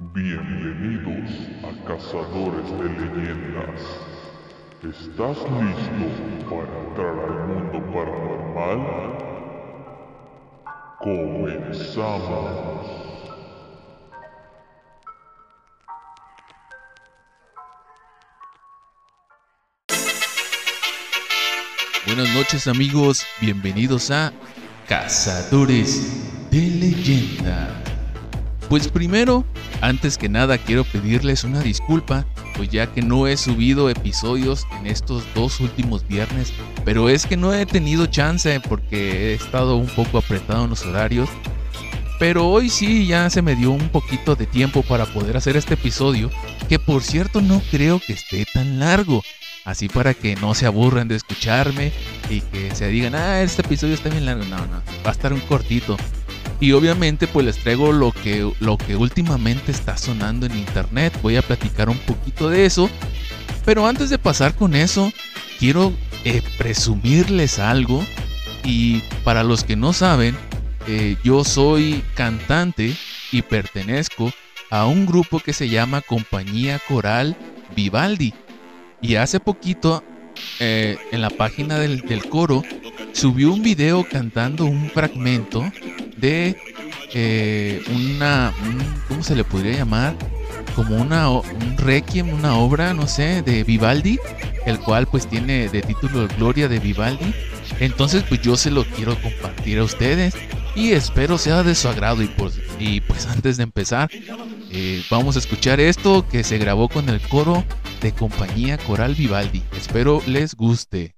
[0.00, 1.28] Bienvenidos
[1.64, 3.80] a Cazadores de Leyendas.
[4.80, 6.06] ¿Estás listo
[6.48, 8.80] para entrar al mundo paranormal?
[11.00, 12.46] Comenzamos.
[22.06, 24.32] Buenas noches amigos, bienvenidos a
[24.86, 27.77] Cazadores de Leyenda.
[28.68, 29.46] Pues primero,
[29.80, 34.86] antes que nada quiero pedirles una disculpa, pues ya que no he subido episodios en
[34.86, 36.52] estos dos últimos viernes,
[36.84, 40.84] pero es que no he tenido chance porque he estado un poco apretado en los
[40.84, 41.30] horarios.
[42.18, 45.74] Pero hoy sí ya se me dio un poquito de tiempo para poder hacer este
[45.74, 46.30] episodio,
[46.68, 49.22] que por cierto no creo que esté tan largo.
[49.64, 51.92] Así para que no se aburran de escucharme
[52.28, 54.44] y que se digan, ah, este episodio está bien largo.
[54.44, 55.96] No, no, va a estar un cortito.
[56.60, 61.16] Y obviamente pues les traigo lo que, lo que últimamente está sonando en internet.
[61.22, 62.90] Voy a platicar un poquito de eso.
[63.64, 65.12] Pero antes de pasar con eso,
[65.58, 65.92] quiero
[66.24, 68.04] eh, presumirles algo.
[68.64, 70.36] Y para los que no saben,
[70.86, 72.96] eh, yo soy cantante
[73.30, 74.32] y pertenezco
[74.70, 77.36] a un grupo que se llama Compañía Coral
[77.76, 78.34] Vivaldi.
[79.00, 80.02] Y hace poquito,
[80.60, 82.62] eh, en la página del, coro,
[83.18, 85.64] subió un video cantando un fragmento
[86.16, 86.56] de
[87.12, 88.52] eh, una,
[89.08, 90.14] ¿cómo se le podría llamar?
[90.76, 94.20] Como una, un requiem, una obra, no sé, de Vivaldi,
[94.66, 97.34] el cual pues tiene de título Gloria de Vivaldi.
[97.80, 100.34] Entonces pues yo se lo quiero compartir a ustedes
[100.76, 104.08] y espero sea de su agrado y pues, y pues antes de empezar
[104.70, 107.64] eh, vamos a escuchar esto que se grabó con el coro
[108.00, 109.64] de compañía Coral Vivaldi.
[109.76, 111.17] Espero les guste.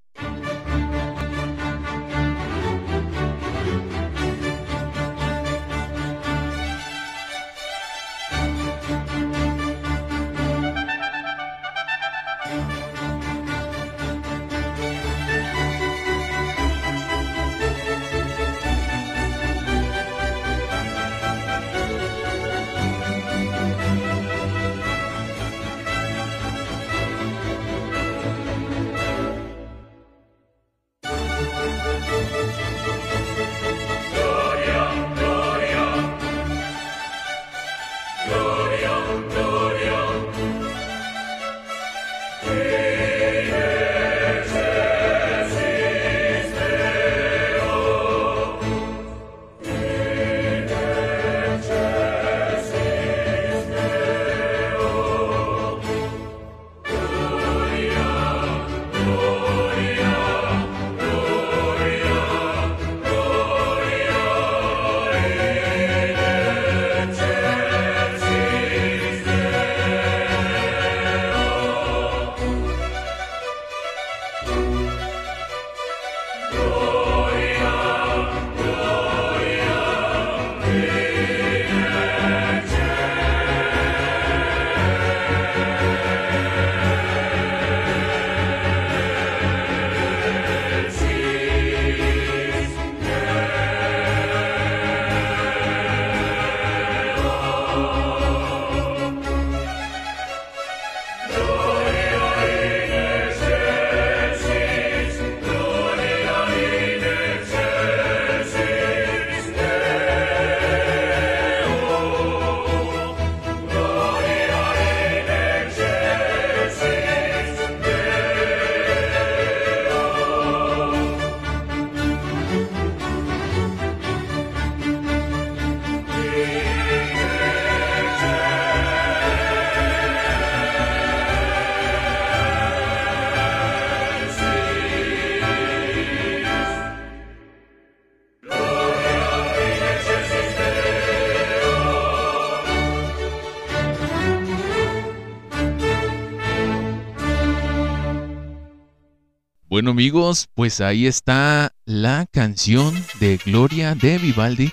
[149.81, 154.73] Bueno amigos, pues ahí está la canción de Gloria de Vivaldi.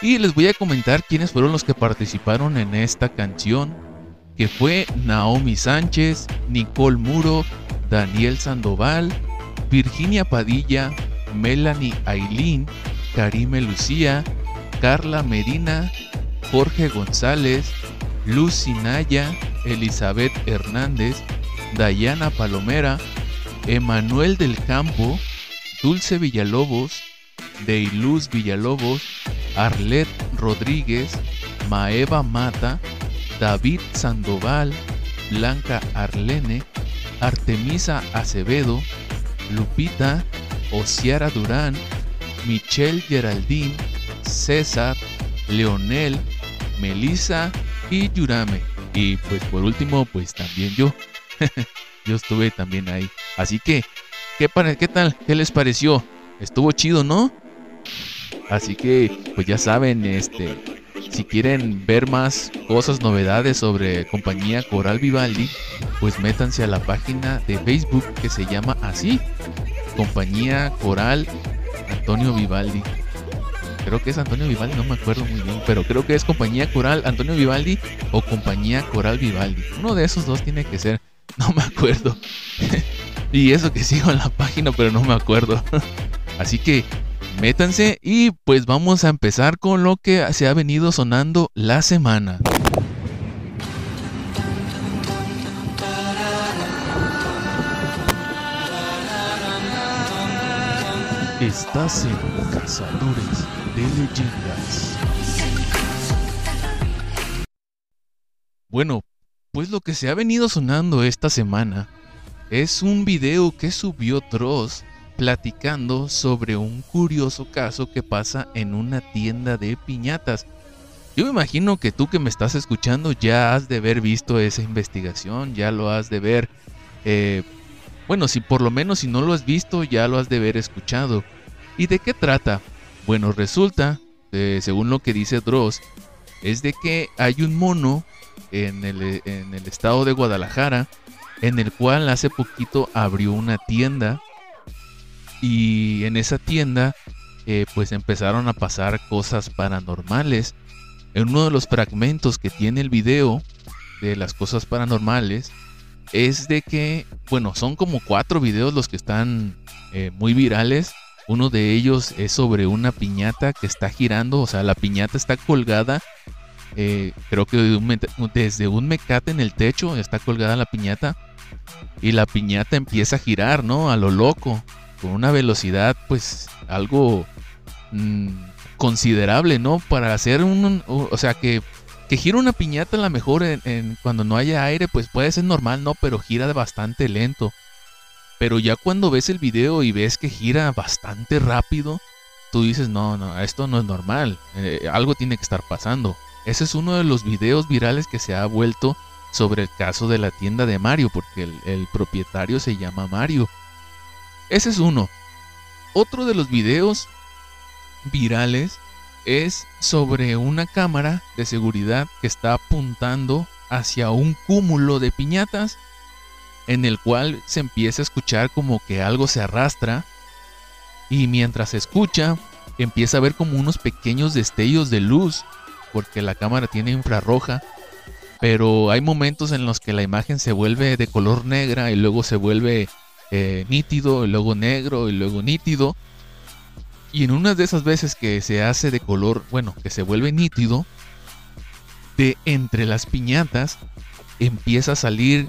[0.00, 3.72] Y les voy a comentar quiénes fueron los que participaron en esta canción.
[4.36, 7.44] Que fue Naomi Sánchez, Nicole Muro,
[7.88, 9.12] Daniel Sandoval,
[9.70, 10.90] Virginia Padilla,
[11.36, 12.66] Melanie Ailín,
[13.14, 14.24] Karime Lucía,
[14.80, 15.92] Carla Medina,
[16.50, 17.70] Jorge González,
[18.26, 19.32] Lucy Naya,
[19.66, 21.22] Elizabeth Hernández,
[21.76, 22.98] Dayana Palomera,
[23.66, 25.18] Emanuel del Campo,
[25.82, 27.02] Dulce Villalobos,
[27.66, 29.02] Deiluz Villalobos,
[29.56, 31.12] Arlet Rodríguez,
[31.68, 32.80] Maeva Mata,
[33.38, 34.72] David Sandoval,
[35.30, 36.62] Blanca Arlene,
[37.20, 38.82] Artemisa Acevedo,
[39.52, 40.24] Lupita,
[40.72, 41.74] Ociara Durán,
[42.46, 43.76] Michelle Geraldine,
[44.22, 44.96] César,
[45.48, 46.18] Leonel,
[46.80, 47.52] Melissa
[47.90, 48.60] y Yurame.
[48.94, 50.92] Y pues por último, pues también yo.
[52.04, 53.08] yo estuve también ahí.
[53.36, 53.84] Así que,
[54.38, 55.16] ¿qué, ¿qué tal?
[55.26, 56.04] ¿Qué les pareció?
[56.40, 57.32] Estuvo chido, ¿no?
[58.50, 60.56] Así que, pues ya saben, este,
[61.10, 65.48] si quieren ver más cosas, novedades sobre compañía Coral Vivaldi,
[66.00, 69.20] pues métanse a la página de Facebook que se llama así,
[69.96, 71.26] compañía Coral
[71.90, 72.82] Antonio Vivaldi.
[73.84, 76.72] Creo que es Antonio Vivaldi, no me acuerdo muy bien, pero creo que es compañía
[76.72, 77.78] Coral Antonio Vivaldi
[78.12, 79.62] o compañía Coral Vivaldi.
[79.78, 81.00] Uno de esos dos tiene que ser,
[81.36, 81.62] no me
[83.32, 85.62] y eso que sigo en la página, pero no me acuerdo.
[86.38, 86.84] Así que
[87.40, 92.38] métanse y pues vamos a empezar con lo que se ha venido sonando la semana.
[101.40, 102.16] Estás en
[102.52, 103.44] Cazadores
[103.74, 104.96] de Leyendas.
[108.68, 109.02] Bueno,
[109.52, 111.86] pues lo que se ha venido sonando esta semana
[112.48, 114.82] es un video que subió Dross
[115.18, 120.46] platicando sobre un curioso caso que pasa en una tienda de piñatas.
[121.14, 124.62] Yo me imagino que tú que me estás escuchando ya has de haber visto esa
[124.62, 126.48] investigación, ya lo has de ver.
[127.04, 127.42] Eh,
[128.08, 130.56] bueno, si por lo menos si no lo has visto, ya lo has de haber
[130.56, 131.24] escuchado.
[131.76, 132.62] ¿Y de qué trata?
[133.06, 134.00] Bueno, resulta,
[134.32, 135.82] eh, según lo que dice Dross,
[136.42, 138.02] es de que hay un mono
[138.50, 140.88] en el, en el estado de Guadalajara,
[141.40, 144.20] en el cual hace poquito abrió una tienda
[145.42, 146.94] y en esa tienda,
[147.46, 150.54] eh, pues empezaron a pasar cosas paranormales.
[151.14, 153.42] En uno de los fragmentos que tiene el video
[154.00, 155.50] de las cosas paranormales,
[156.12, 159.56] es de que, bueno, son como cuatro videos los que están
[159.92, 160.92] eh, muy virales.
[161.26, 165.36] Uno de ellos es sobre una piñata que está girando, o sea, la piñata está
[165.36, 166.00] colgada,
[166.76, 167.80] eh, creo que
[168.34, 171.16] desde un mecate en el techo está colgada la piñata
[172.00, 173.90] y la piñata empieza a girar, ¿no?
[173.90, 174.62] A lo loco
[175.00, 177.26] con una velocidad pues algo
[177.92, 178.28] mm,
[178.76, 179.80] considerable, ¿no?
[179.88, 181.62] Para hacer un, o sea que
[182.12, 183.42] que gira una piñata a lo mejor
[184.02, 185.94] cuando no haya aire pues puede ser normal, ¿no?
[185.94, 187.54] Pero gira bastante lento.
[188.38, 192.02] Pero ya cuando ves el video y ves que gira bastante rápido,
[192.50, 196.14] tú dices, no, no, esto no es normal, eh, algo tiene que estar pasando.
[196.44, 198.96] Ese es uno de los videos virales que se ha vuelto
[199.30, 203.48] sobre el caso de la tienda de Mario, porque el propietario se llama Mario.
[204.48, 205.08] Ese es uno.
[205.94, 207.08] Otro de los videos
[208.04, 208.78] virales
[209.24, 215.78] es sobre una cámara de seguridad que está apuntando hacia un cúmulo de piñatas
[216.66, 220.04] en el cual se empieza a escuchar como que algo se arrastra
[221.08, 222.36] y mientras se escucha
[222.78, 225.44] empieza a ver como unos pequeños destellos de luz
[225.92, 227.62] porque la cámara tiene infrarroja
[228.42, 232.24] pero hay momentos en los que la imagen se vuelve de color negra y luego
[232.24, 232.88] se vuelve
[233.30, 235.94] eh, nítido, y luego negro y luego nítido.
[237.12, 240.32] Y en una de esas veces que se hace de color, bueno, que se vuelve
[240.32, 240.84] nítido,
[242.16, 243.78] de entre las piñatas
[244.40, 245.48] empieza a salir,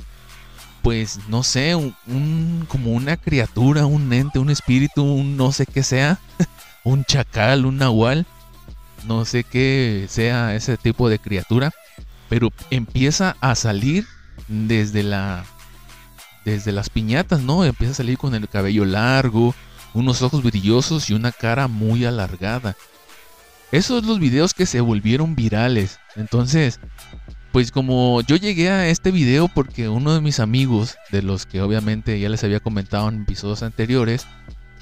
[0.83, 5.81] pues no sé, un, como una criatura, un ente, un espíritu, un no sé qué
[5.81, 6.19] sea,
[6.83, 8.27] un chacal, un nahual,
[9.05, 11.71] no sé qué sea ese tipo de criatura,
[12.29, 14.05] pero empieza a salir
[14.47, 15.45] desde la
[16.45, 17.63] desde las piñatas, ¿no?
[17.63, 19.55] Empieza a salir con el cabello largo,
[19.93, 22.75] unos ojos brillosos y una cara muy alargada.
[23.71, 25.99] Esos son los videos que se volvieron virales.
[26.15, 26.79] Entonces,
[27.51, 31.61] pues como yo llegué a este video porque uno de mis amigos, de los que
[31.61, 34.27] obviamente ya les había comentado en episodios anteriores,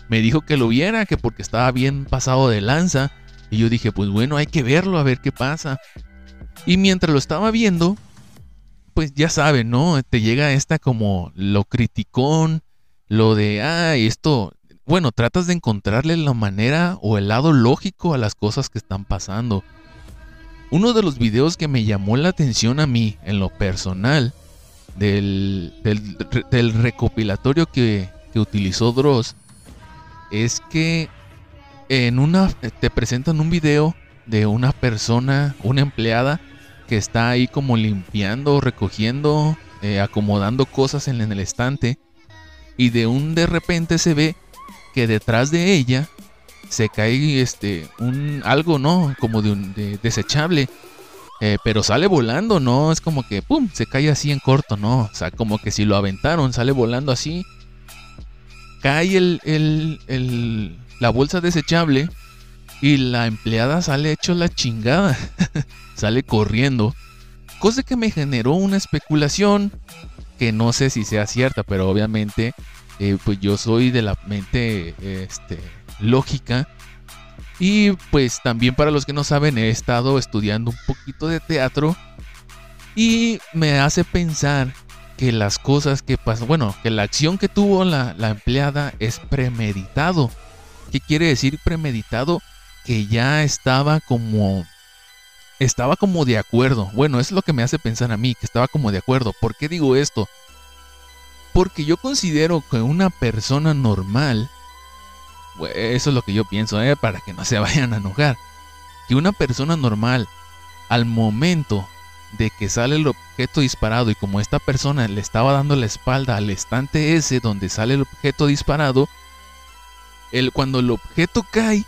[0.10, 3.12] me dijo que lo viera, que porque estaba bien pasado de lanza.
[3.52, 5.80] Y yo dije, pues bueno, hay que verlo, a ver qué pasa.
[6.66, 7.98] Y mientras lo estaba viendo,
[8.94, 10.02] pues ya saben, ¿no?
[10.04, 12.64] Te llega esta como lo criticón,
[13.08, 14.54] lo de, ah, esto,
[14.86, 19.04] bueno, tratas de encontrarle la manera o el lado lógico a las cosas que están
[19.04, 19.64] pasando.
[20.72, 24.34] Uno de los videos que me llamó la atención a mí, en lo personal,
[24.96, 29.36] del, del, recopilatorio que, que utilizó Dross,
[30.32, 31.10] es que
[31.92, 32.48] en una
[32.80, 33.94] te presentan un video
[34.26, 36.40] de una persona, una empleada,
[36.88, 42.00] que está ahí como limpiando, recogiendo, eh, acomodando cosas en, el estante.
[42.78, 44.38] Y de un de repente se ve
[44.94, 46.08] que detrás de ella
[46.70, 49.14] se cae este un algo, ¿no?
[49.20, 50.70] Como de un desechable.
[51.42, 55.10] Eh, pero sale volando, no es como que, ¡pum!, se cae así en corto, no.
[55.12, 57.44] O sea, como que si lo aventaron, sale volando así.
[58.82, 62.10] Cae el, el, la bolsa desechable
[62.82, 65.18] y la empleada sale hecho la chingada.
[65.96, 66.96] sale corriendo.
[67.60, 69.72] Cosa que me generó una especulación
[70.40, 72.54] que no sé si sea cierta, pero obviamente
[73.00, 75.60] eh, pues yo soy de la mente este,
[76.00, 76.68] lógica
[77.60, 81.96] y pues también para los que no saben, he estado estudiando un poquito de teatro
[82.96, 84.74] y me hace pensar
[85.22, 89.20] que las cosas que pasan, bueno, que la acción que tuvo la, la empleada es
[89.20, 90.32] premeditado.
[90.92, 92.42] ¿Qué quiere decir premeditado?
[92.86, 94.66] Que ya estaba como
[95.60, 96.90] estaba como de acuerdo.
[96.96, 99.32] Bueno, es lo que me hace pensar a mí, que estaba como de acuerdo.
[99.40, 100.28] ¿Por qué digo esto?
[101.54, 104.50] Porque yo considero que una persona normal
[105.76, 106.96] eso es lo que yo pienso, ¿eh?
[106.96, 108.38] para que no se vayan a enojar.
[109.08, 110.28] Que una persona normal,
[110.90, 111.88] al momento
[112.38, 116.38] de que sale el objeto disparado y como esta persona le estaba dando la espalda
[116.38, 119.10] al estante ese donde sale el objeto disparado,
[120.32, 121.86] el, cuando el objeto cae,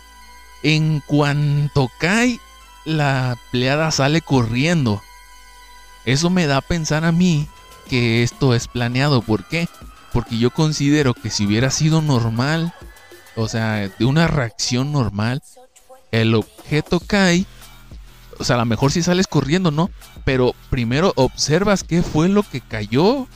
[0.62, 2.40] en cuanto cae,
[2.84, 5.02] la pleada sale corriendo.
[6.04, 7.48] Eso me da a pensar a mí
[7.88, 9.22] que esto es planeado.
[9.22, 9.68] ¿Por qué?
[10.12, 12.74] Porque yo considero que si hubiera sido normal,
[13.36, 15.42] o sea, de una reacción normal,
[16.12, 17.46] el objeto cae,
[18.44, 19.88] o sea, a lo mejor si sales corriendo, ¿no?
[20.26, 23.26] Pero primero observas qué fue lo que cayó,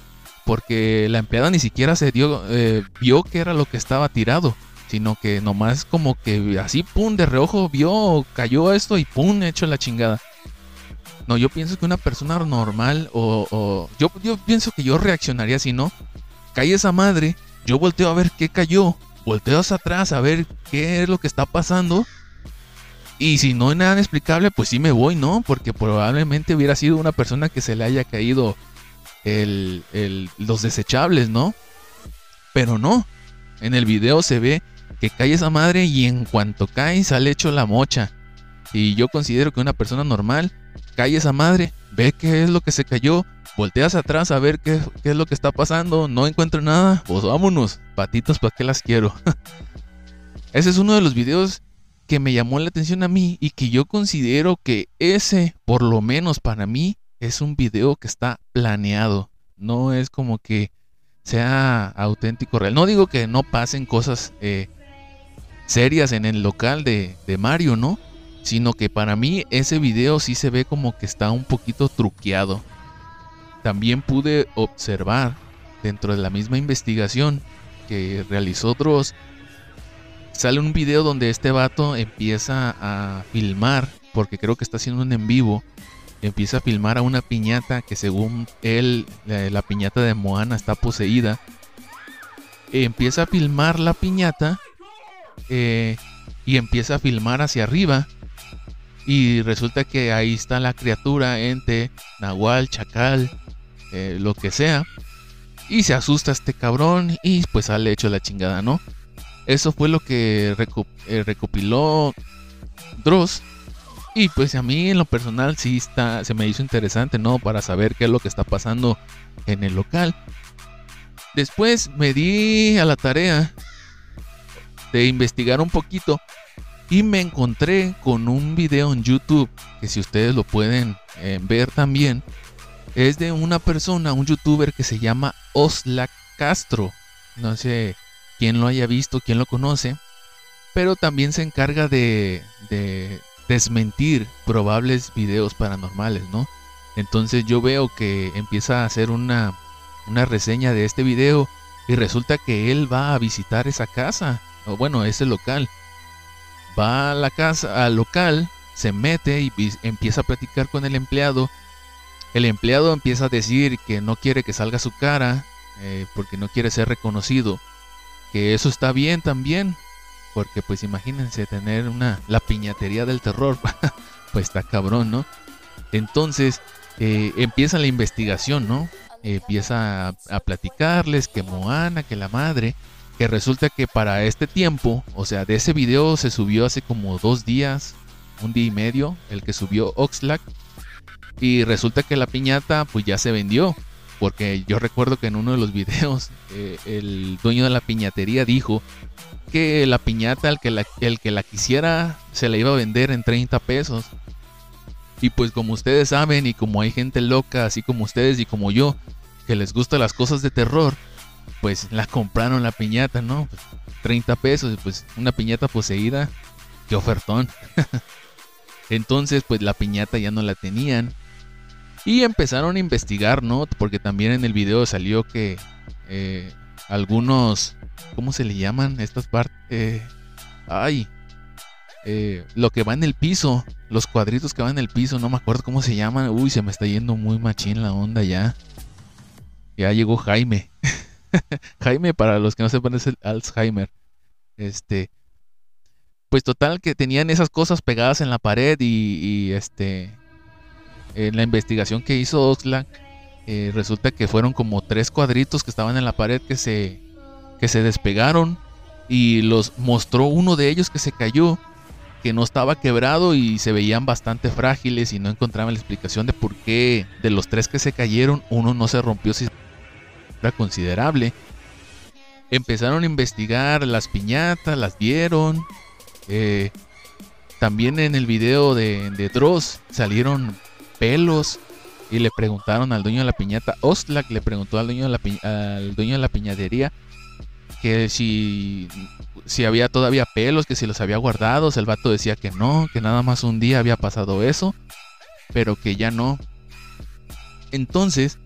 [0.44, 4.54] porque la empleada ni siquiera se dio, eh, vio que era lo que estaba tirado,
[4.88, 9.66] sino que nomás como que así, pum, de reojo vio, cayó esto y pum, hecho
[9.66, 10.20] la chingada.
[11.26, 15.72] No, yo pienso que una persona normal o, yo, yo pienso que yo reaccionaría así,
[15.72, 15.90] ¿no?
[16.52, 17.34] Cae esa madre,
[17.64, 18.94] yo volteo a ver qué cayó
[19.28, 22.06] volteo hacia atrás a ver qué es lo que está pasando.
[23.18, 25.42] Y si no hay nada inexplicable, pues sí me voy, ¿no?
[25.46, 28.56] Porque probablemente hubiera sido una persona que se le haya caído
[29.24, 31.54] los desechables, ¿no?
[32.54, 33.06] Pero no.
[33.60, 34.62] En el video se ve
[35.00, 38.12] que cae esa madre y en cuanto cae sale hecho la mocha.
[38.72, 40.52] Y yo considero que una persona normal
[40.94, 43.24] cae esa madre, ve qué es lo que se cayó,
[43.56, 47.80] volteas atrás a ver qué, es lo que está pasando, no encuentro nada, pues vámonos,
[47.94, 49.14] patitas, ¿para qué las quiero?
[50.52, 51.62] ese es uno de los videos
[52.08, 56.00] que me llamó la atención a mí y que yo considero que ese, por lo
[56.00, 59.30] menos para mí, es un video que está planeado.
[59.56, 60.72] No es como que
[61.22, 62.72] sea auténtico, real.
[62.72, 64.68] No digo que no pasen cosas eh,
[65.66, 67.98] serias en el local de, de Mario, ¿no?
[68.42, 72.64] Sino que para mí ese video sí se ve como que está un poquito truqueado.
[73.62, 75.36] También pude observar
[75.82, 77.42] dentro de la misma investigación
[77.86, 79.14] que realizó Dross,
[80.38, 85.12] sale un video donde este vato empieza a filmar, porque creo que está haciendo un
[85.12, 85.64] en vivo,
[86.22, 91.40] empieza a filmar a una piñata que según él, la, piñata de Moana está poseída.
[92.72, 94.60] Empieza a filmar la piñata
[95.48, 95.96] eh,
[96.46, 98.06] y empieza a filmar hacia arriba.
[99.06, 101.90] Y resulta que ahí está la criatura, ente,
[102.20, 103.28] nahual, chacal,
[103.92, 104.84] eh, lo que sea.
[105.68, 108.80] Y se asusta este cabrón y pues sale hecho la chingada, ¿no?
[109.48, 110.54] Eso fue lo que
[111.06, 112.14] eh, recopiló
[113.02, 113.42] Dross.
[114.14, 117.38] Y pues a mí en lo personal sí está, se me hizo interesante, ¿no?
[117.38, 118.98] Para saber qué es lo que está pasando
[119.46, 120.14] en el local.
[121.34, 123.54] Después me di a la tarea
[124.92, 126.20] de investigar un poquito
[126.90, 129.48] y me encontré con un video en YouTube
[129.80, 132.22] que si ustedes lo pueden eh, ver también
[132.94, 136.92] es de una persona, un youtuber que se llama Oslak Castro.
[137.36, 137.96] No sé
[138.38, 139.96] quién lo haya visto, quién lo conoce,
[140.74, 142.42] pero también se encarga de,
[143.48, 146.46] desmentir probables videos paranormales, ¿no?
[146.96, 149.58] Entonces yo veo que empieza a hacer una,
[150.06, 151.48] una reseña de este video
[151.86, 155.68] y resulta que él va a visitar esa casa, o bueno, ese local.
[156.78, 159.52] Va a la casa, al local, se mete y
[159.82, 161.50] empieza a platicar con el empleado
[162.34, 165.44] el empleado empieza a decir que no quiere que salga su cara
[165.80, 167.58] eh, porque no quiere ser reconocido.
[168.32, 169.76] Que eso está bien también.
[170.34, 173.58] Porque pues imagínense tener una la piñatería del terror.
[174.32, 175.24] pues está cabrón, ¿no?
[175.92, 176.60] Entonces
[176.98, 178.88] eh, empieza la investigación, ¿no?
[179.22, 182.74] empieza a, a, platicarles que Moana, que la madre,
[183.18, 187.18] que resulta que para este tiempo, o sea, de ese video se subió hace como
[187.18, 187.94] dos días,
[188.42, 190.40] un día y medio, el que subió Oxlack,
[191.40, 193.74] y resulta que la piñata pues ya se vendió.
[194.18, 198.44] Porque yo recuerdo que en uno de los videos eh, el dueño de la piñatería
[198.44, 198.82] dijo
[199.52, 203.10] que la piñata, el que la, el que la quisiera, se la iba a vender
[203.10, 204.04] en 30 pesos.
[205.20, 208.70] Y pues como ustedes saben y como hay gente loca, así como ustedes y como
[208.70, 208.96] yo,
[209.46, 210.94] que les gustan las cosas de terror,
[211.60, 213.48] pues la compraron la piñata, ¿no?
[214.02, 216.28] 30 pesos, pues una piñata poseída,
[216.88, 217.48] qué ofertón.
[218.90, 221.14] Entonces, pues la piñata ya no la tenían.
[222.08, 223.66] Y empezaron a investigar, ¿no?
[223.76, 225.58] Porque también en el video salió que
[226.08, 226.50] eh,
[226.88, 227.76] algunos,
[228.14, 230.00] ¿cómo se le llaman estas partes?
[230.66, 231.06] Ay,
[232.06, 235.28] eh, lo que va en el piso, los cuadritos que van en el piso, no
[235.28, 236.30] me acuerdo cómo se llaman.
[236.30, 238.56] Uy, se me está yendo muy machín la onda ya.
[239.76, 240.70] Ya llegó Jaime.
[241.82, 243.92] Jaime, para los que no sepan, es el Alzheimer.
[244.56, 245.10] Este.
[246.30, 250.17] Pues total que tenían esas cosas pegadas en la pared y, este.
[251.14, 252.86] En la investigación que hizo Oxlack,
[253.46, 257.00] eh, resulta que fueron como tres cuadritos que estaban en la pared que se,
[257.58, 258.58] que se despegaron
[259.08, 261.58] y los mostró uno de ellos que se cayó
[262.22, 266.32] que no estaba quebrado y se veían bastante frágiles y no encontraban la explicación de
[266.32, 269.48] por qué de los tres que se cayeron uno no se rompió si
[270.42, 271.32] era considerable.
[272.50, 275.64] Empezaron a investigar las piñatas, las vieron.
[276.28, 276.70] Eh,
[277.60, 280.56] también en el video de, de Dross salieron
[280.98, 281.58] pelos
[282.10, 285.76] y le preguntaron al dueño de la piñata, Ostlak le preguntó al dueño de la,
[285.76, 286.92] al dueño de la piñadería
[287.82, 288.88] que si
[289.48, 291.76] si había todavía pelos, que si los había guardados.
[291.76, 294.74] El vato decía que no, que nada más un día había pasado eso,
[295.52, 296.38] pero que ya no.
[297.72, 298.38] Entonces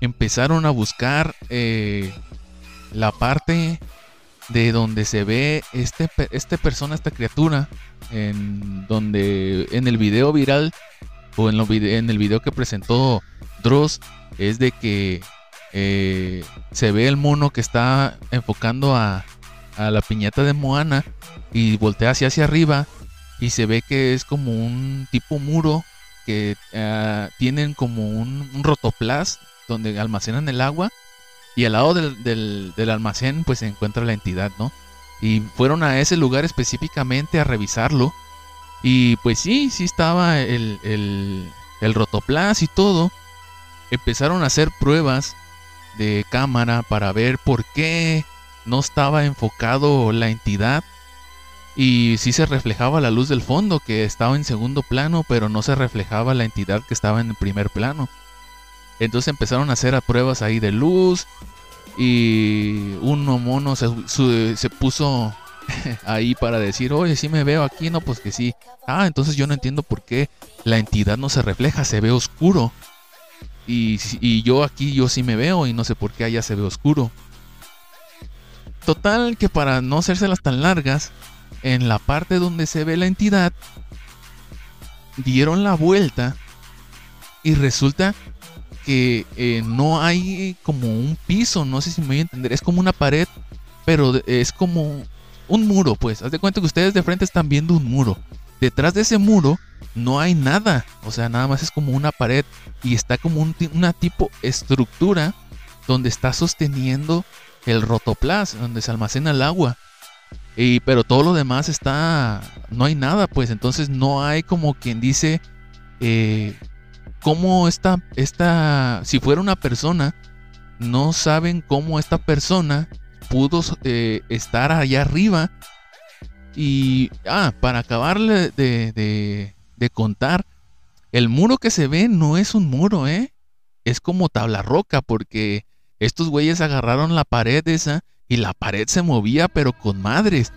[0.00, 2.12] empezaron a buscar eh,
[2.92, 3.80] la parte
[4.48, 7.68] de donde se ve este, este persona, esta criatura,
[8.10, 10.72] en donde en el video viral
[11.36, 13.22] o en, en el video que presentó
[13.62, 14.00] Dross,
[14.38, 15.22] es de que
[15.72, 19.24] eh, se ve el mono que está enfocando a,
[19.76, 21.04] a la piñata de Moana
[21.52, 22.86] y voltea hacia, hacia arriba
[23.40, 25.84] y se ve que es como un tipo muro
[26.26, 30.90] que uh, tienen como un, un, rotoplas donde almacenan el agua
[31.56, 34.70] y al lado del, del, del, almacén pues se encuentra la entidad, ¿no?
[35.22, 38.12] Y fueron a ese lugar específicamente a revisarlo
[38.82, 43.10] y pues sí, sí estaba el, el, el rotoplas y todo.
[43.90, 45.36] Empezaron a hacer pruebas
[45.98, 48.24] de cámara para ver por qué
[48.64, 50.84] no estaba enfocado la entidad
[51.76, 55.62] y sí se reflejaba la luz del fondo que estaba en segundo plano, pero no
[55.62, 58.08] se reflejaba la entidad que estaba en el primer plano.
[58.98, 61.26] Entonces empezaron a hacer pruebas ahí de luz
[61.96, 65.34] y uno mono se, se puso
[66.04, 68.54] ahí para decir, oye, si me veo aquí, no, pues que sí.
[68.86, 70.28] Ah, entonces yo no entiendo por qué
[70.64, 72.72] la entidad no se refleja, se ve oscuro.
[73.66, 76.54] Y, y yo aquí yo sí me veo y no sé por qué allá se
[76.54, 77.10] ve oscuro.
[78.84, 81.12] Total que para no hacérselas tan largas,
[81.62, 83.52] en la parte donde se ve la entidad,
[85.16, 86.36] dieron la vuelta
[87.42, 88.14] y resulta
[88.84, 92.62] que eh, no hay como un piso, no sé si me voy a entender, es
[92.62, 93.28] como una pared,
[93.84, 95.02] pero es como
[95.50, 96.22] un muro, pues.
[96.22, 98.16] Haz de cuenta que ustedes de frente están viendo un muro.
[98.60, 99.58] Detrás de ese muro
[99.94, 102.44] no hay nada, o sea, nada más es como una pared
[102.82, 105.34] y está como una tipo estructura
[105.86, 107.24] donde está sosteniendo
[107.66, 109.76] el rotoplas, donde se almacena el agua.
[110.56, 115.00] Y, pero todo lo demás está, no hay nada, pues entonces no hay como quien
[115.00, 115.40] dice,
[116.00, 116.56] eh,
[117.22, 120.14] cómo esta, esta, si fuera una persona,
[120.78, 122.88] no saben cómo esta persona
[123.30, 125.50] pudo eh, estar allá arriba.
[126.54, 130.44] Y, ah, para acabarle de, de, de contar,
[131.12, 133.32] el muro que se ve no es un muro, ¿eh?
[133.84, 135.64] Es como tabla roca, porque
[136.00, 140.52] estos güeyes agarraron la pared esa y la pared se movía pero con madres.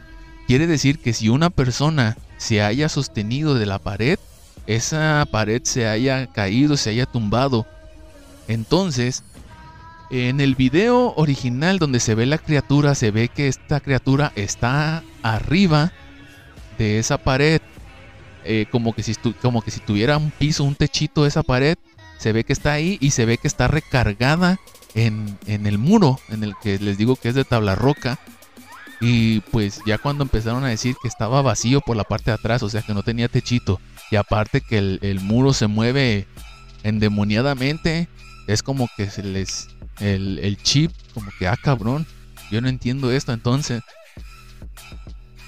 [0.47, 4.19] Quiere decir que si una persona se haya sostenido de la pared,
[4.67, 7.65] esa pared se haya caído, se haya tumbado.
[8.47, 9.23] Entonces,
[10.09, 15.03] en el video original donde se ve la criatura, se ve que esta criatura está
[15.21, 15.91] arriba
[16.77, 17.61] de esa pared.
[18.45, 21.77] Eh, como, que si como que si tuviera un piso, un techito de esa pared.
[22.17, 24.59] Se ve que está ahí y se ve que está recargada
[24.95, 28.19] en, el muro, en el que les digo que es de tabla roca.
[29.01, 32.63] Y pues ya cuando empezaron a decir que estaba vacío por la parte de atrás,
[32.63, 36.27] o sea que no tenía techito, y aparte que el, muro se mueve
[36.83, 38.07] endemoniadamente,
[38.47, 39.69] es como que se les.
[39.99, 42.07] El, el, chip, como que, ah, cabrón,
[42.51, 43.83] yo no entiendo esto entonces.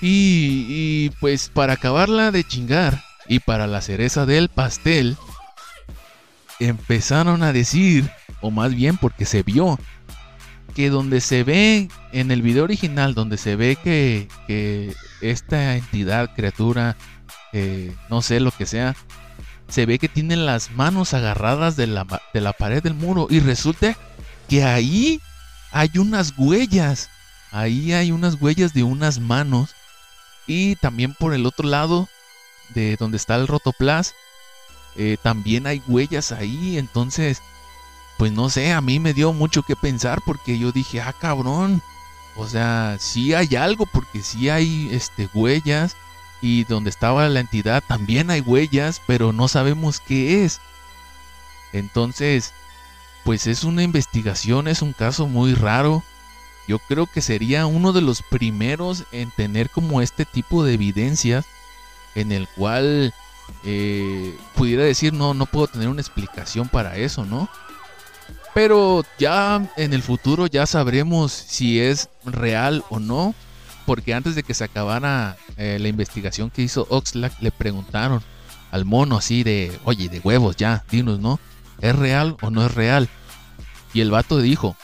[0.01, 5.17] Y, y pues para acabarla de chingar, y para la cereza del pastel,
[6.60, 8.10] empezaron a decir
[8.41, 9.79] o más bien porque se vio
[10.75, 16.36] que donde se ve en el video original, donde se ve que, que esta entidad,
[16.36, 16.97] criatura,
[17.53, 18.95] eh, no sé lo que sea,
[19.67, 23.39] se ve que tienen las manos agarradas de la, de la pared del muro y
[23.39, 23.97] resulta
[24.47, 25.19] que ahí
[25.71, 27.10] hay unas huellas.
[27.51, 29.75] Ahí hay unas huellas de unas manos.
[30.47, 32.08] Y también por el otro lado,
[32.73, 34.13] de donde está el rotoplas,
[34.95, 36.78] eh, también hay huellas ahí.
[36.78, 37.41] Entonces,
[38.17, 41.82] pues no sé, a mí me dio mucho que pensar porque yo dije, ah, cabrón.
[42.38, 45.95] O sea, sí hay algo porque sí hay este, huellas.
[46.45, 50.62] Y donde estaba la entidad también hay huellas, pero no sabemos qué es.
[51.73, 52.53] Entonces,
[53.23, 56.03] pues es una investigación, es un caso muy raro.
[56.67, 61.47] Yo creo que sería uno de los primeros en tener como este tipo de evidencias
[62.13, 63.12] en el cual
[63.63, 67.49] eh, pudiera decir no, no puedo tener una explicación para eso, ¿no?
[68.53, 73.34] Pero ya en el futuro ya sabremos si es real o no,
[73.86, 78.21] porque antes de que se acabara eh, la investigación que hizo Oxlack le preguntaron
[78.71, 81.39] al mono así de, oye, de huevos ya, dinos, ¿no?
[81.80, 83.10] ¿Es real o no es real?
[83.93, 84.76] Y el vato dijo,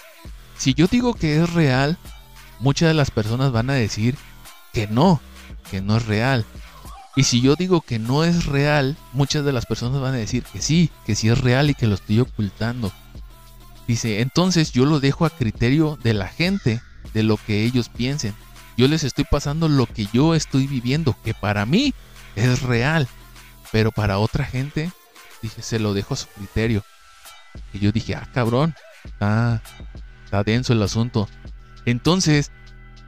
[0.57, 1.97] si yo digo que es real,
[2.59, 4.15] muchas de las personas van a decir
[4.71, 5.19] que no,
[5.69, 6.45] que no es real.
[7.15, 10.43] Y si yo digo que no es real, muchas de las personas van a decir
[10.43, 12.91] que sí, que sí es real y que lo estoy ocultando.
[13.87, 16.81] Dice, entonces yo lo dejo a criterio de la gente,
[17.13, 18.33] de lo que ellos piensen.
[18.81, 21.93] Yo les estoy pasando lo que yo estoy viviendo, que para mí
[22.35, 23.07] es real.
[23.71, 24.91] Pero para otra gente,
[25.43, 26.83] dije, se lo dejo a su criterio.
[27.73, 28.73] Y yo dije, ah, cabrón,
[29.05, 29.61] está,
[30.25, 31.29] está denso el asunto.
[31.85, 32.51] Entonces,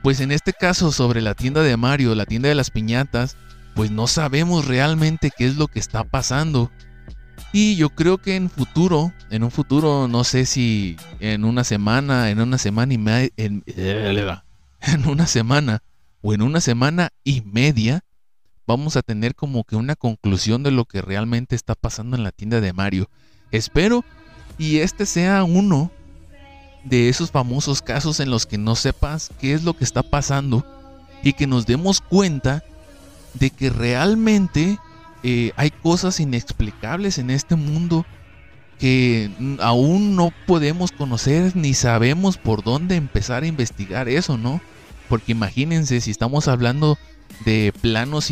[0.00, 3.36] pues en este caso sobre la tienda de Mario, la tienda de las piñatas,
[3.74, 6.70] pues no sabemos realmente qué es lo que está pasando.
[7.52, 12.30] Y yo creo que en futuro, en un futuro, no sé si en una semana,
[12.30, 13.64] en una semana y media, en,
[14.86, 15.82] en una semana
[16.22, 18.04] o en una semana y media,
[18.66, 22.32] vamos a tener como que una conclusión de lo que realmente está pasando en la
[22.32, 23.10] tienda de Mario.
[23.50, 24.04] Espero
[24.58, 25.90] y este sea uno
[26.84, 30.64] de esos famosos casos en los que no sepas qué es lo que está pasando
[31.22, 32.62] y que nos demos cuenta
[33.34, 34.78] de que realmente
[35.22, 38.04] eh, hay cosas inexplicables en este mundo
[38.78, 44.60] que aún no podemos conocer ni sabemos por dónde empezar a investigar eso, ¿no?
[45.08, 46.98] Porque imagínense si estamos hablando
[47.44, 48.30] de planos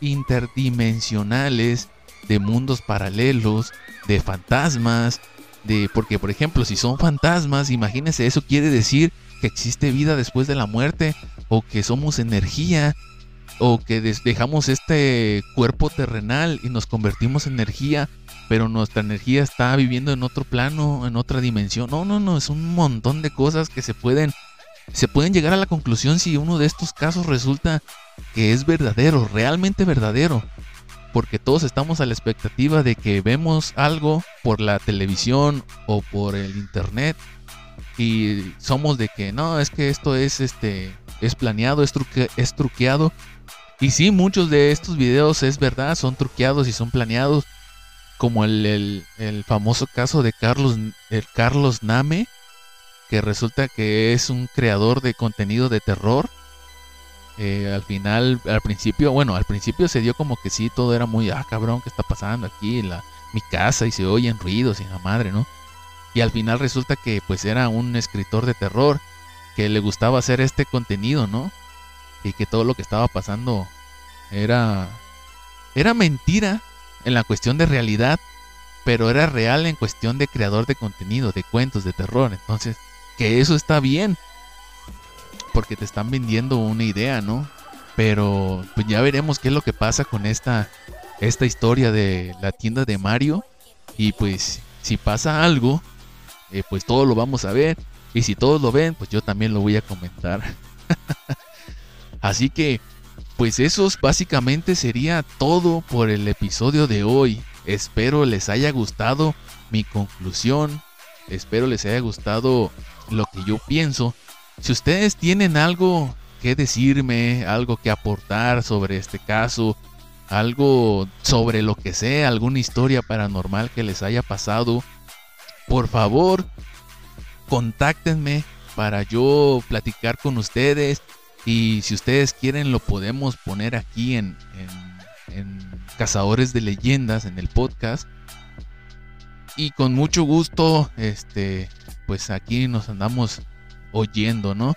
[0.00, 1.88] interdimensionales,
[2.28, 3.72] de mundos paralelos,
[4.06, 5.20] de fantasmas,
[5.64, 10.46] de porque por ejemplo, si son fantasmas, imagínense, eso quiere decir que existe vida después
[10.46, 11.14] de la muerte
[11.48, 12.94] o que somos energía
[13.58, 18.08] o que dejamos este cuerpo terrenal y nos convertimos en energía,
[18.48, 21.90] pero nuestra energía está viviendo en otro plano, en otra dimensión.
[21.90, 24.32] No, no, no, es un montón de cosas que se pueden
[24.92, 27.82] se pueden llegar a la conclusión si uno de estos casos resulta
[28.34, 30.42] que es verdadero, realmente verdadero
[31.12, 36.34] porque todos estamos a la expectativa de que vemos algo por la televisión o por
[36.34, 37.16] el internet
[37.98, 41.92] y somos de que no, es que esto es este es planeado, es,
[42.54, 43.12] truqueado.
[43.80, 47.44] Y sí, muchos de estos videos es verdad, son truqueados y son planeados.
[48.18, 50.76] Como el, el famoso caso de Carlos,
[51.10, 52.28] el Carlos Name,
[53.12, 56.30] que resulta que es un creador de contenido de terror
[57.36, 61.04] eh, al final, al principio, bueno, al principio se dio como que sí, todo era
[61.04, 63.84] muy, ah, cabrón, ¿qué está pasando aquí en la, mi casa?
[63.86, 65.46] Y se oyen ruidos y la madre, ¿no?
[66.14, 68.98] Y al final resulta que pues era un escritor de terror
[69.56, 71.52] que le gustaba hacer este contenido, ¿no?
[72.24, 73.68] Y que todo lo que estaba pasando
[74.30, 74.88] era
[75.74, 76.62] era mentira
[77.04, 78.18] en la cuestión de realidad,
[78.84, 82.32] pero era real en cuestión de creador de contenido, de cuentos de terror.
[82.32, 82.78] Entonces,
[83.22, 84.16] eso está bien,
[85.52, 87.48] porque te están vendiendo una idea, ¿no?
[87.96, 90.70] Pero pues ya veremos qué es lo que pasa con esta,
[91.20, 93.44] esta historia de la tienda de Mario.
[93.96, 95.82] Y pues si pasa algo,
[96.50, 97.76] eh, pues todo lo vamos a ver.
[98.14, 100.42] Y si todos lo ven, pues yo también lo voy a comentar.
[102.20, 102.80] Así que,
[103.36, 107.42] pues eso básicamente sería todo por el episodio de hoy.
[107.64, 109.34] Espero les haya gustado
[109.70, 110.82] mi conclusión.
[111.28, 112.70] Espero les haya gustado
[113.10, 114.14] lo que yo pienso.
[114.60, 119.76] Si ustedes tienen algo que decirme, algo que aportar sobre este caso,
[120.28, 124.82] algo sobre lo que sea, alguna historia paranormal que les haya pasado,
[125.68, 126.44] por favor,
[127.48, 131.02] contáctenme para yo platicar con ustedes.
[131.44, 134.36] Y si ustedes quieren, lo podemos poner aquí en,
[135.28, 135.58] en
[135.98, 138.08] Cazadores de Leyendas, en el podcast.
[139.56, 141.68] Y con mucho gusto, este,
[142.06, 143.42] pues aquí nos andamos
[143.92, 144.74] oyendo, ¿no?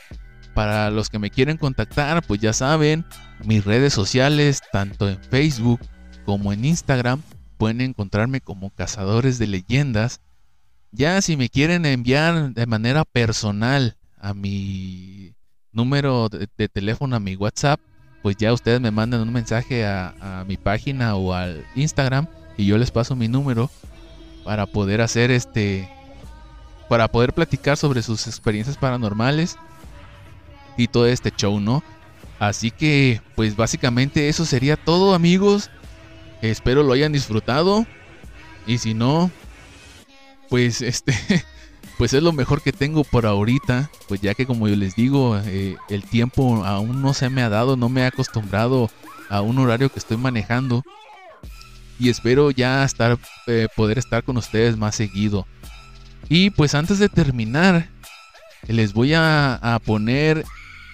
[0.53, 3.05] Para los que me quieren contactar, pues ya saben,
[3.43, 5.79] mis redes sociales, tanto en Facebook
[6.25, 7.21] como en Instagram,
[7.57, 10.21] pueden encontrarme como Cazadores de Leyendas.
[10.91, 15.33] Ya si me quieren enviar de manera personal a mi
[15.71, 17.79] número de, teléfono, a mi WhatsApp,
[18.23, 22.77] pues ya ustedes me mandan un mensaje a, mi página o al Instagram y yo
[22.77, 23.69] les paso mi número
[24.43, 25.89] para poder hacer este,
[26.89, 29.57] para poder platicar sobre sus experiencias paranormales
[30.77, 31.83] y todo este show, ¿no?
[32.39, 35.69] Así que, pues básicamente eso sería todo, amigos.
[36.41, 37.85] Espero lo hayan disfrutado.
[38.67, 39.31] Y si no,
[40.49, 41.13] pues este,
[41.97, 43.89] pues es lo mejor que tengo por ahorita.
[44.07, 47.49] Pues ya que como yo les digo, eh, el tiempo aún no se me ha
[47.49, 48.89] dado, no me he acostumbrado
[49.29, 50.83] a un horario que estoy manejando.
[51.97, 53.17] Y espero ya estar,
[53.47, 55.47] eh, poder estar con ustedes más seguido.
[56.29, 57.89] Y pues antes de terminar,
[58.67, 60.45] les voy a, poner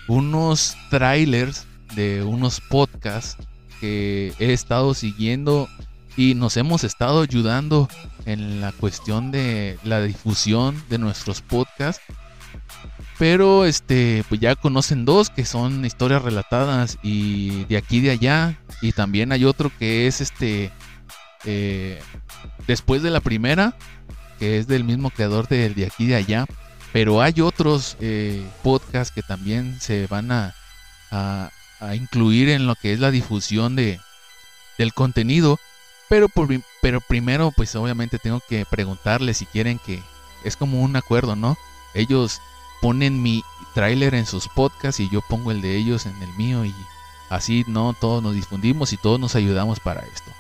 [0.08, 1.66] unos trailers
[1.96, 3.38] de unos podcasts
[3.80, 5.70] que he estado siguiendo
[6.18, 7.88] y nos hemos estado ayudando
[8.26, 12.04] en la cuestión de la difusión de nuestros podcasts.
[13.18, 18.12] Pero este, pues ya conocen dos que son historias relatadas y de aquí y de
[18.12, 18.60] allá.
[18.82, 20.72] Y también hay otro que es este,
[21.46, 22.02] eh,
[22.68, 23.76] después de la primera,
[24.42, 26.48] que es del mismo creador de, de aquí y de allá.
[26.92, 30.56] Pero hay otros eh, podcasts que también se van a,
[31.12, 31.52] a,
[31.94, 34.00] incluir en lo que es la difusión de,
[34.80, 35.60] del contenido.
[36.10, 36.50] Pero, por,
[36.82, 40.02] pero primero, pues obviamente tengo que preguntarles si quieren que...
[40.44, 41.56] Es como un acuerdo, ¿no?
[41.94, 42.42] Ellos
[42.82, 43.44] ponen mi
[43.76, 46.74] tráiler en sus podcasts y yo pongo el de ellos en el mío y
[47.30, 50.32] así no todos nos difundimos y todos nos ayudamos para esto.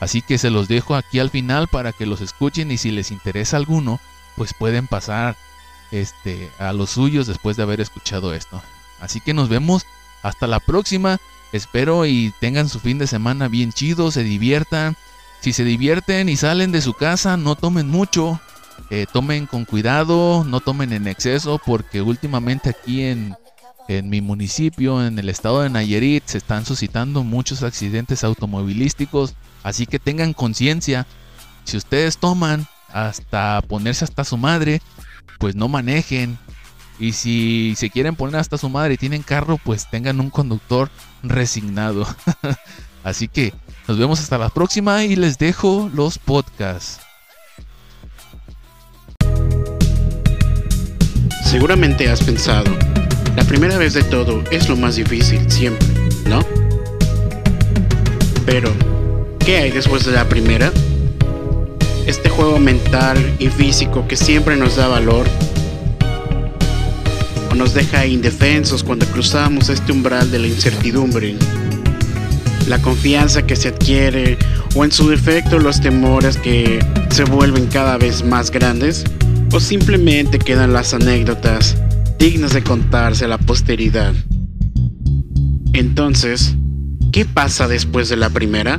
[0.00, 3.10] Así que se los dejo aquí al final para que los escuchen y si les
[3.10, 4.00] interesa alguno,
[4.36, 5.36] pues pueden pasar
[5.92, 8.62] este, a los suyos después de haber escuchado esto.
[9.00, 9.84] Así que nos vemos
[10.22, 11.18] hasta la próxima.
[11.52, 14.96] Espero y tengan su fin de semana bien chido, se diviertan.
[15.40, 18.40] Si se divierten y salen de su casa, no tomen mucho.
[18.88, 23.36] Eh, tomen con cuidado, no tomen en exceso, porque últimamente aquí en,
[23.88, 29.34] en mi municipio, en el estado de Nayarit, se están suscitando muchos accidentes automovilísticos.
[29.62, 31.06] Así que tengan conciencia.
[31.64, 34.80] Si ustedes toman hasta ponerse hasta su madre,
[35.38, 36.38] pues no manejen.
[36.98, 40.90] Y si se quieren poner hasta su madre y tienen carro, pues tengan un conductor
[41.22, 42.06] resignado.
[43.04, 43.54] Así que
[43.88, 47.00] nos vemos hasta la próxima y les dejo los podcasts.
[51.44, 52.70] Seguramente has pensado,
[53.34, 55.88] la primera vez de todo es lo más difícil, siempre,
[56.26, 56.40] ¿no?
[58.46, 58.72] Pero,
[59.50, 60.72] ¿qué hay después de la primera?
[62.06, 65.26] este juego mental y físico que siempre nos da valor
[67.50, 71.34] o nos deja indefensos cuando cruzamos este umbral de la incertidumbre.
[72.68, 74.38] La confianza que se adquiere
[74.76, 76.78] o en su defecto los temores que
[77.10, 79.02] se vuelven cada vez más grandes
[79.52, 81.76] o simplemente quedan las anécdotas
[82.20, 84.14] dignas de contarse a la posteridad.
[85.72, 86.54] Entonces,
[87.10, 88.78] ¿qué pasa después de la primera?